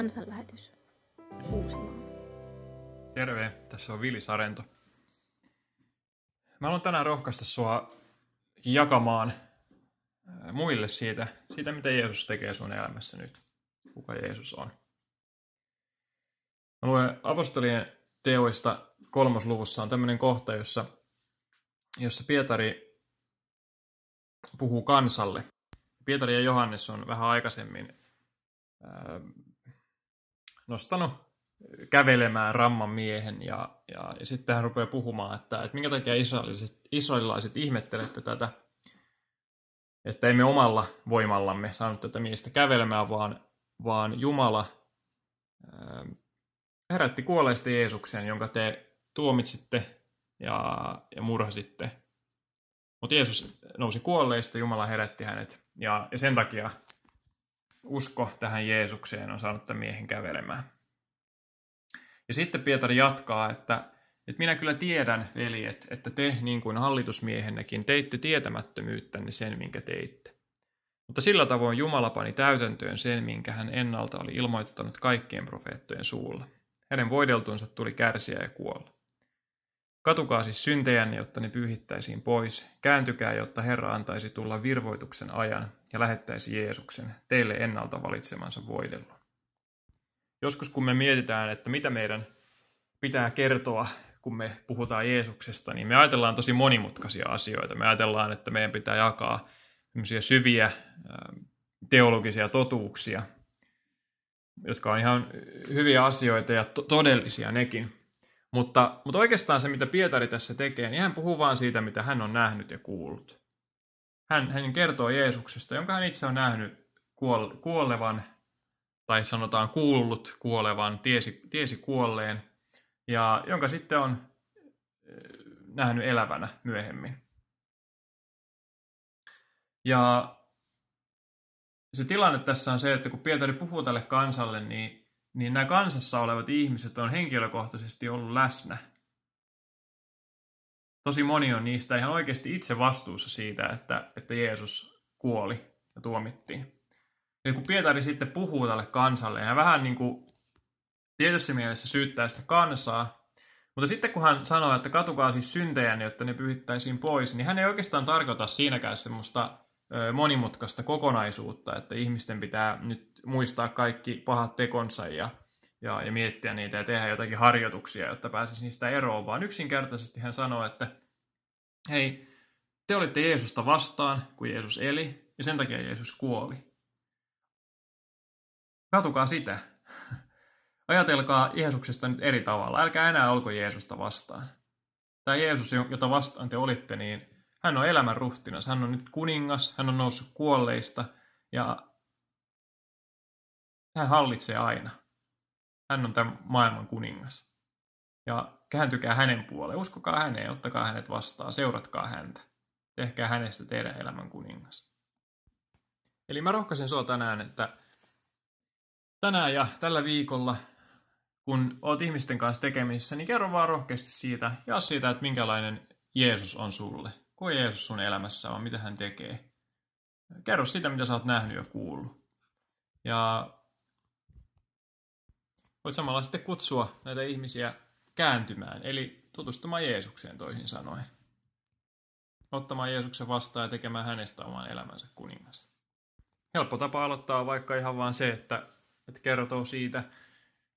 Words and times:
kansanlähetys 0.00 0.72
Uusimaa. 1.52 1.94
Terve, 3.14 3.50
tässä 3.68 3.92
on 3.92 4.00
Vili 4.00 4.20
Sarento. 4.20 4.62
Mä 6.60 6.66
haluan 6.66 6.80
tänään 6.80 7.06
rohkaista 7.06 7.44
sua 7.44 7.90
jakamaan 8.64 9.32
muille 10.52 10.88
siitä, 10.88 11.26
siitä, 11.54 11.72
mitä 11.72 11.90
Jeesus 11.90 12.26
tekee 12.26 12.54
sun 12.54 12.72
elämässä 12.72 13.16
nyt. 13.16 13.42
Kuka 13.94 14.14
Jeesus 14.14 14.54
on. 14.54 14.66
Mä 16.82 16.88
luen 16.88 17.20
apostolien 17.22 17.92
teoista 18.22 18.86
kolmosluvussa 19.10 19.82
on 19.82 19.88
tämmöinen 19.88 20.18
kohta, 20.18 20.54
jossa, 20.54 20.84
jossa 21.98 22.24
Pietari 22.26 23.00
puhuu 24.58 24.82
kansalle. 24.82 25.44
Pietari 26.04 26.34
ja 26.34 26.40
Johannes 26.40 26.90
on 26.90 27.06
vähän 27.06 27.28
aikaisemmin 27.28 28.00
nostanut 30.70 31.10
kävelemään 31.90 32.54
ramman 32.54 32.90
miehen 32.90 33.42
ja, 33.42 33.68
ja, 33.92 34.14
ja 34.20 34.26
sitten 34.26 34.54
hän 34.54 34.64
rupeaa 34.64 34.86
puhumaan, 34.86 35.34
että, 35.34 35.62
että 35.62 35.74
minkä 35.74 35.90
takia 35.90 36.14
israelilaiset, 36.14 36.80
israelilaiset 36.92 37.56
ihmettelette 37.56 38.20
tätä, 38.20 38.48
että 40.04 40.28
emme 40.28 40.44
omalla 40.44 40.86
voimallamme 41.08 41.72
saanut 41.72 42.00
tätä 42.00 42.20
miestä 42.20 42.50
kävelemään, 42.50 43.08
vaan, 43.08 43.40
vaan 43.84 44.20
Jumala 44.20 44.66
ää, 45.72 46.04
herätti 46.90 47.22
kuolleista 47.22 47.70
Jeesuksen, 47.70 48.26
jonka 48.26 48.48
te 48.48 48.86
tuomitsitte 49.14 50.00
ja, 50.40 51.02
ja 51.16 51.22
murhasitte. 51.22 51.90
Mutta 53.00 53.14
Jeesus 53.14 53.58
nousi 53.78 54.00
kuolleista, 54.00 54.58
Jumala 54.58 54.86
herätti 54.86 55.24
hänet. 55.24 55.60
Ja, 55.76 56.08
ja 56.12 56.18
sen 56.18 56.34
takia 56.34 56.70
usko 57.82 58.30
tähän 58.40 58.68
Jeesukseen 58.68 59.30
on 59.30 59.40
saanut 59.40 59.66
tämän 59.66 59.80
miehen 59.80 60.06
kävelemään. 60.06 60.72
Ja 62.28 62.34
sitten 62.34 62.62
Pietari 62.62 62.96
jatkaa, 62.96 63.50
että, 63.50 63.74
että 64.28 64.38
minä 64.38 64.54
kyllä 64.54 64.74
tiedän, 64.74 65.28
veljet, 65.34 65.86
että 65.90 66.10
te 66.10 66.36
niin 66.40 66.60
kuin 66.60 66.78
hallitusmiehennekin 66.78 67.84
teitte 67.84 68.18
tietämättömyyttänne 68.18 69.32
sen, 69.32 69.58
minkä 69.58 69.80
teitte. 69.80 70.34
Mutta 71.06 71.20
sillä 71.20 71.46
tavoin 71.46 71.78
Jumala 71.78 72.10
pani 72.10 72.32
täytäntöön 72.32 72.98
sen, 72.98 73.24
minkä 73.24 73.52
hän 73.52 73.74
ennalta 73.74 74.18
oli 74.18 74.32
ilmoittanut 74.32 74.98
kaikkien 74.98 75.46
profeettojen 75.46 76.04
suulla. 76.04 76.46
Hänen 76.90 77.10
voideltunsa 77.10 77.66
tuli 77.66 77.92
kärsiä 77.92 78.38
ja 78.42 78.48
kuolla. 78.48 78.99
Katukaa 80.02 80.42
siis 80.42 80.64
syntejänne, 80.64 81.16
jotta 81.16 81.40
ne 81.40 81.48
pyyhittäisiin 81.48 82.22
pois. 82.22 82.78
Kääntykää, 82.82 83.32
jotta 83.32 83.62
Herra 83.62 83.94
antaisi 83.94 84.30
tulla 84.30 84.62
virvoituksen 84.62 85.34
ajan 85.34 85.72
ja 85.92 86.00
lähettäisi 86.00 86.56
Jeesuksen, 86.56 87.14
teille 87.28 87.54
ennalta 87.54 88.02
valitsemansa 88.02 88.66
voidellun. 88.66 89.20
Joskus 90.42 90.68
kun 90.68 90.84
me 90.84 90.94
mietitään, 90.94 91.50
että 91.50 91.70
mitä 91.70 91.90
meidän 91.90 92.26
pitää 93.00 93.30
kertoa, 93.30 93.86
kun 94.22 94.36
me 94.36 94.56
puhutaan 94.66 95.08
Jeesuksesta, 95.08 95.74
niin 95.74 95.86
me 95.86 95.96
ajatellaan 95.96 96.34
tosi 96.34 96.52
monimutkaisia 96.52 97.28
asioita. 97.28 97.74
Me 97.74 97.86
ajatellaan, 97.86 98.32
että 98.32 98.50
meidän 98.50 98.70
pitää 98.70 98.96
jakaa 98.96 99.48
syviä 100.20 100.72
teologisia 101.90 102.48
totuuksia, 102.48 103.22
jotka 104.64 104.92
on 104.92 104.98
ihan 104.98 105.26
hyviä 105.72 106.04
asioita 106.04 106.52
ja 106.52 106.64
to- 106.64 106.82
todellisia 106.82 107.52
nekin. 107.52 107.99
Mutta, 108.52 109.00
mutta 109.04 109.18
oikeastaan 109.18 109.60
se, 109.60 109.68
mitä 109.68 109.86
Pietari 109.86 110.28
tässä 110.28 110.54
tekee, 110.54 110.90
niin 110.90 111.02
hän 111.02 111.14
puhuu 111.14 111.38
vain 111.38 111.56
siitä, 111.56 111.80
mitä 111.80 112.02
hän 112.02 112.22
on 112.22 112.32
nähnyt 112.32 112.70
ja 112.70 112.78
kuullut. 112.78 113.40
Hän, 114.30 114.50
hän 114.50 114.72
kertoo 114.72 115.10
Jeesuksesta, 115.10 115.74
jonka 115.74 115.92
hän 115.92 116.04
itse 116.04 116.26
on 116.26 116.34
nähnyt 116.34 116.90
kuole- 117.16 117.56
kuolevan, 117.56 118.24
tai 119.06 119.24
sanotaan 119.24 119.68
kuullut 119.68 120.36
kuolevan, 120.40 120.98
tiesi, 120.98 121.48
tiesi 121.50 121.76
kuolleen, 121.76 122.42
ja 123.08 123.44
jonka 123.46 123.68
sitten 123.68 123.98
on 123.98 124.30
nähnyt 125.74 126.04
elävänä 126.04 126.48
myöhemmin. 126.64 127.22
Ja 129.84 130.36
se 131.94 132.04
tilanne 132.04 132.38
tässä 132.38 132.72
on 132.72 132.78
se, 132.78 132.92
että 132.92 133.10
kun 133.10 133.20
Pietari 133.20 133.52
puhuu 133.52 133.82
tälle 133.82 134.02
kansalle, 134.02 134.60
niin, 134.60 134.99
niin 135.34 135.52
nämä 135.54 135.66
kansassa 135.66 136.20
olevat 136.20 136.48
ihmiset 136.48 136.98
on 136.98 137.10
henkilökohtaisesti 137.10 138.08
ollut 138.08 138.32
läsnä. 138.32 138.78
Tosi 141.04 141.22
moni 141.22 141.54
on 141.54 141.64
niistä 141.64 141.96
ihan 141.96 142.10
oikeasti 142.10 142.54
itse 142.54 142.78
vastuussa 142.78 143.30
siitä, 143.30 143.66
että, 143.66 144.12
että 144.16 144.34
Jeesus 144.34 145.00
kuoli 145.18 145.54
ja 145.94 146.00
tuomittiin. 146.00 146.80
Ja 147.44 147.52
kun 147.52 147.62
Pietari 147.62 148.02
sitten 148.02 148.30
puhuu 148.30 148.66
tälle 148.66 148.86
kansalle, 148.86 149.40
hän 149.40 149.56
vähän 149.56 149.82
niin 149.82 149.96
kuin 149.96 150.26
tietyssä 151.16 151.54
mielessä 151.54 151.88
syyttää 151.88 152.28
sitä 152.28 152.42
kansaa, 152.46 153.20
mutta 153.76 153.86
sitten 153.86 154.10
kun 154.10 154.22
hän 154.22 154.46
sanoo, 154.46 154.74
että 154.74 154.88
katukaa 154.88 155.32
siis 155.32 155.52
syntejä, 155.52 155.94
jotta 155.94 156.24
ne 156.24 156.34
pyhittäisiin 156.34 156.98
pois, 156.98 157.34
niin 157.34 157.46
hän 157.46 157.58
ei 157.58 157.64
oikeastaan 157.64 158.04
tarkoita 158.04 158.46
siinäkään 158.46 158.96
semmoista 158.96 159.58
monimutkaista 160.12 160.82
kokonaisuutta, 160.82 161.76
että 161.76 161.94
ihmisten 161.94 162.40
pitää 162.40 162.78
nyt 162.82 163.09
muistaa 163.26 163.68
kaikki 163.68 164.14
pahat 164.14 164.56
tekonsa 164.56 165.08
ja, 165.08 165.30
ja, 165.80 166.02
ja 166.02 166.12
miettiä 166.12 166.54
niitä 166.54 166.76
ja 166.76 166.84
tehdä 166.84 167.08
jotakin 167.08 167.38
harjoituksia, 167.38 168.08
jotta 168.08 168.28
pääsisi 168.28 168.62
niistä 168.62 168.90
eroon, 168.90 169.26
vaan 169.26 169.42
yksinkertaisesti 169.42 170.20
hän 170.20 170.32
sanoo, 170.32 170.64
että 170.64 170.86
hei, 171.90 172.28
te 172.86 172.96
olitte 172.96 173.20
Jeesusta 173.20 173.66
vastaan, 173.66 174.22
kun 174.36 174.50
Jeesus 174.50 174.78
eli, 174.78 175.32
ja 175.38 175.44
sen 175.44 175.56
takia 175.56 175.80
Jeesus 175.80 176.16
kuoli. 176.16 176.56
Katukaa 178.90 179.26
sitä. 179.26 179.58
Ajatelkaa 180.88 181.50
Jeesuksesta 181.54 182.08
nyt 182.08 182.18
eri 182.22 182.40
tavalla. 182.40 182.80
Älkää 182.80 183.10
enää 183.10 183.32
olko 183.32 183.50
Jeesusta 183.50 183.98
vastaan. 183.98 184.46
Tämä 185.24 185.36
Jeesus, 185.36 185.72
jota 185.72 186.10
vastaan 186.10 186.48
te 186.48 186.56
olitte, 186.56 186.96
niin 186.96 187.30
hän 187.62 187.76
on 187.76 187.86
elämän 187.86 188.16
ruhtinas, 188.16 188.66
hän 188.66 188.82
on 188.82 188.92
nyt 188.92 189.10
kuningas, 189.10 189.78
hän 189.78 189.88
on 189.88 189.98
noussut 189.98 190.30
kuolleista 190.34 191.04
ja 191.52 191.89
hän 193.96 194.08
hallitsee 194.08 194.56
aina. 194.56 194.90
Hän 195.90 196.04
on 196.04 196.12
tämän 196.12 196.38
maailman 196.44 196.86
kuningas. 196.86 197.50
Ja 198.26 198.58
kääntykää 198.70 199.14
hänen 199.14 199.44
puoleen, 199.44 199.78
uskokaa 199.78 200.20
häneen, 200.20 200.50
ottakaa 200.50 200.86
hänet 200.86 201.10
vastaan, 201.10 201.52
seuratkaa 201.52 202.06
häntä. 202.06 202.40
Tehkää 202.96 203.28
hänestä 203.28 203.64
teidän 203.64 204.00
elämän 204.00 204.30
kuningas. 204.30 204.96
Eli 206.28 206.42
mä 206.42 206.52
rohkaisen 206.52 206.88
sua 206.88 207.04
tänään, 207.04 207.42
että 207.42 207.76
tänään 209.20 209.54
ja 209.54 209.66
tällä 209.80 210.04
viikolla, 210.04 210.56
kun 211.44 211.78
oot 211.82 212.02
ihmisten 212.02 212.38
kanssa 212.38 212.60
tekemisissä, 212.60 213.16
niin 213.16 213.26
kerro 213.26 213.52
vaan 213.52 213.68
rohkeasti 213.68 214.10
siitä, 214.10 214.52
ja 214.66 214.80
siitä, 214.80 215.10
että 215.10 215.22
minkälainen 215.22 215.88
Jeesus 216.14 216.56
on 216.56 216.72
sulle 216.72 217.10
kuka 217.40 217.52
Jeesus 217.52 217.86
sun 217.86 218.00
elämässä 218.00 218.50
on, 218.50 218.62
mitä 218.62 218.78
hän 218.78 218.96
tekee. 218.96 219.50
Kerro 220.44 220.64
sitä, 220.64 220.88
mitä 220.88 221.04
sä 221.04 221.12
oot 221.12 221.24
nähnyt 221.24 221.56
ja 221.56 221.64
kuullut. 221.64 222.24
Ja 223.04 223.50
voit 225.84 225.94
samalla 225.96 226.22
sitten 226.22 226.42
kutsua 226.42 227.00
näitä 227.04 227.22
ihmisiä 227.22 227.74
kääntymään, 228.14 228.82
eli 228.82 229.28
tutustumaan 229.32 229.84
Jeesukseen 229.84 230.38
toisin 230.38 230.68
sanoen. 230.68 231.04
Ottamaan 232.52 232.92
Jeesuksen 232.92 233.28
vastaan 233.28 233.64
ja 233.64 233.68
tekemään 233.68 234.06
hänestä 234.06 234.44
oman 234.44 234.70
elämänsä 234.70 235.06
kuningas. 235.14 235.72
Helppo 236.54 236.78
tapa 236.78 237.04
aloittaa 237.04 237.46
vaikka 237.46 237.76
ihan 237.76 237.96
vaan 237.96 238.14
se, 238.14 238.28
että, 238.28 238.66
että 239.08 239.20
kertoo 239.22 239.64
siitä, 239.64 240.04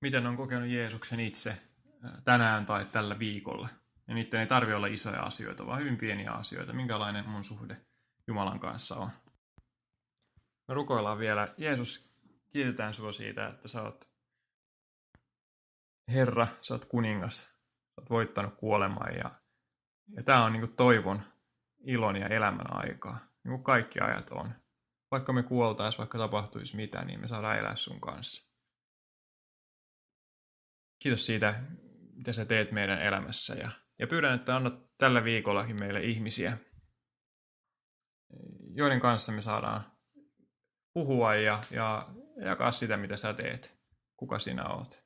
miten 0.02 0.28
on 0.28 0.38
kokenut 0.38 0.70
Jeesuksen 0.70 1.20
itse 1.20 1.62
tänään 2.24 2.66
tai 2.66 2.86
tällä 2.86 3.20
viikolla– 3.20 3.70
ja 4.08 4.14
niiden 4.14 4.40
ei 4.40 4.48
tarvi 4.48 4.74
olla 4.74 4.88
isoja 4.88 5.22
asioita, 5.22 5.66
vaan 5.66 5.80
hyvin 5.80 5.98
pieniä 5.98 6.32
asioita. 6.32 6.74
Minkälainen 6.74 7.30
mun 7.30 7.44
suhde 7.44 7.78
Jumalan 8.28 8.60
kanssa 8.60 8.96
on. 8.96 9.10
Me 10.68 10.74
rukoillaan 10.74 11.20
vielä. 11.20 11.54
Jeesus, 11.58 12.16
kiitetään 12.50 12.94
sinua 12.94 13.12
siitä, 13.12 13.48
että 13.48 13.68
sä 13.68 13.82
oot 13.82 14.08
Herra, 16.08 16.48
sä 16.62 16.74
oot 16.74 16.86
kuningas. 16.86 17.40
Sä 17.40 18.02
oot 18.02 18.10
voittanut 18.10 18.54
kuolemaan 18.56 19.16
ja, 19.16 19.32
ja 20.16 20.24
tämä 20.24 20.46
on 20.46 20.54
niin 20.54 20.76
toivon, 20.76 21.22
ilon 21.84 22.16
ja 22.16 22.28
elämän 22.28 22.74
aikaa. 22.74 23.20
Niin 23.44 23.52
kuin 23.52 23.64
kaikki 23.64 24.00
ajat 24.00 24.30
on. 24.30 24.54
Vaikka 25.12 25.34
me 25.34 25.44
kuoltaisiin, 25.44 26.00
vaikka 26.00 26.18
tapahtuisi 26.18 26.76
mitä, 26.76 27.06
niin 27.06 27.20
me 27.20 27.28
saadaan 27.28 27.58
elää 27.58 27.76
sun 27.76 28.02
kanssa. 28.02 28.54
Kiitos 31.04 31.26
siitä, 31.26 31.64
mitä 32.14 32.34
sä 32.34 32.46
teet 32.46 32.72
meidän 32.72 33.02
elämässä 33.02 33.54
ja 33.54 33.72
ja 34.00 34.08
pyydän, 34.08 34.36
että 34.36 34.56
annat 34.56 34.74
tällä 34.98 35.24
viikollakin 35.24 35.76
meille 35.80 36.04
ihmisiä, 36.04 36.58
joiden 38.74 39.00
kanssa 39.00 39.32
me 39.32 39.42
saadaan 39.42 39.92
puhua 40.94 41.36
ja, 41.36 41.62
ja 41.72 42.10
jakaa 42.46 42.72
sitä, 42.72 42.98
mitä 42.98 43.18
sä 43.18 43.34
teet, 43.34 43.78
kuka 44.18 44.40
sinä 44.40 44.70
oot. 44.70 45.03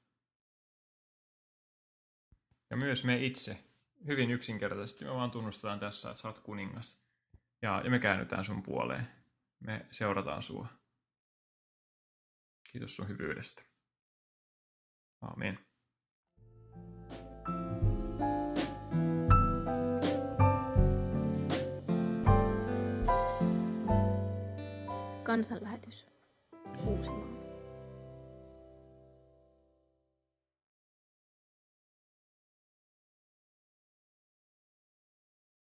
Ja 2.70 2.78
myös 2.78 3.06
me 3.06 3.26
itse, 3.26 3.64
hyvin 4.08 4.32
yksinkertaisesti, 4.32 5.06
me 5.06 5.12
vaan 5.14 5.32
tunnustetaan 5.32 5.80
tässä, 5.80 6.10
että 6.10 6.22
sä 6.22 6.28
oot 6.28 6.40
kuningas. 6.40 7.08
Ja, 7.62 7.82
ja 7.84 7.90
me 7.90 8.00
käännytään 8.00 8.46
sun 8.46 8.64
puoleen. 8.64 9.08
Me 9.60 9.86
seurataan 9.92 10.44
sua. 10.44 10.68
Kiitos 12.72 12.96
sun 12.96 13.08
hyvyydestä. 13.08 13.64
Aamen. 15.22 15.60
Kansanlähetys 25.24 26.08
Uusimaa. 26.86 27.37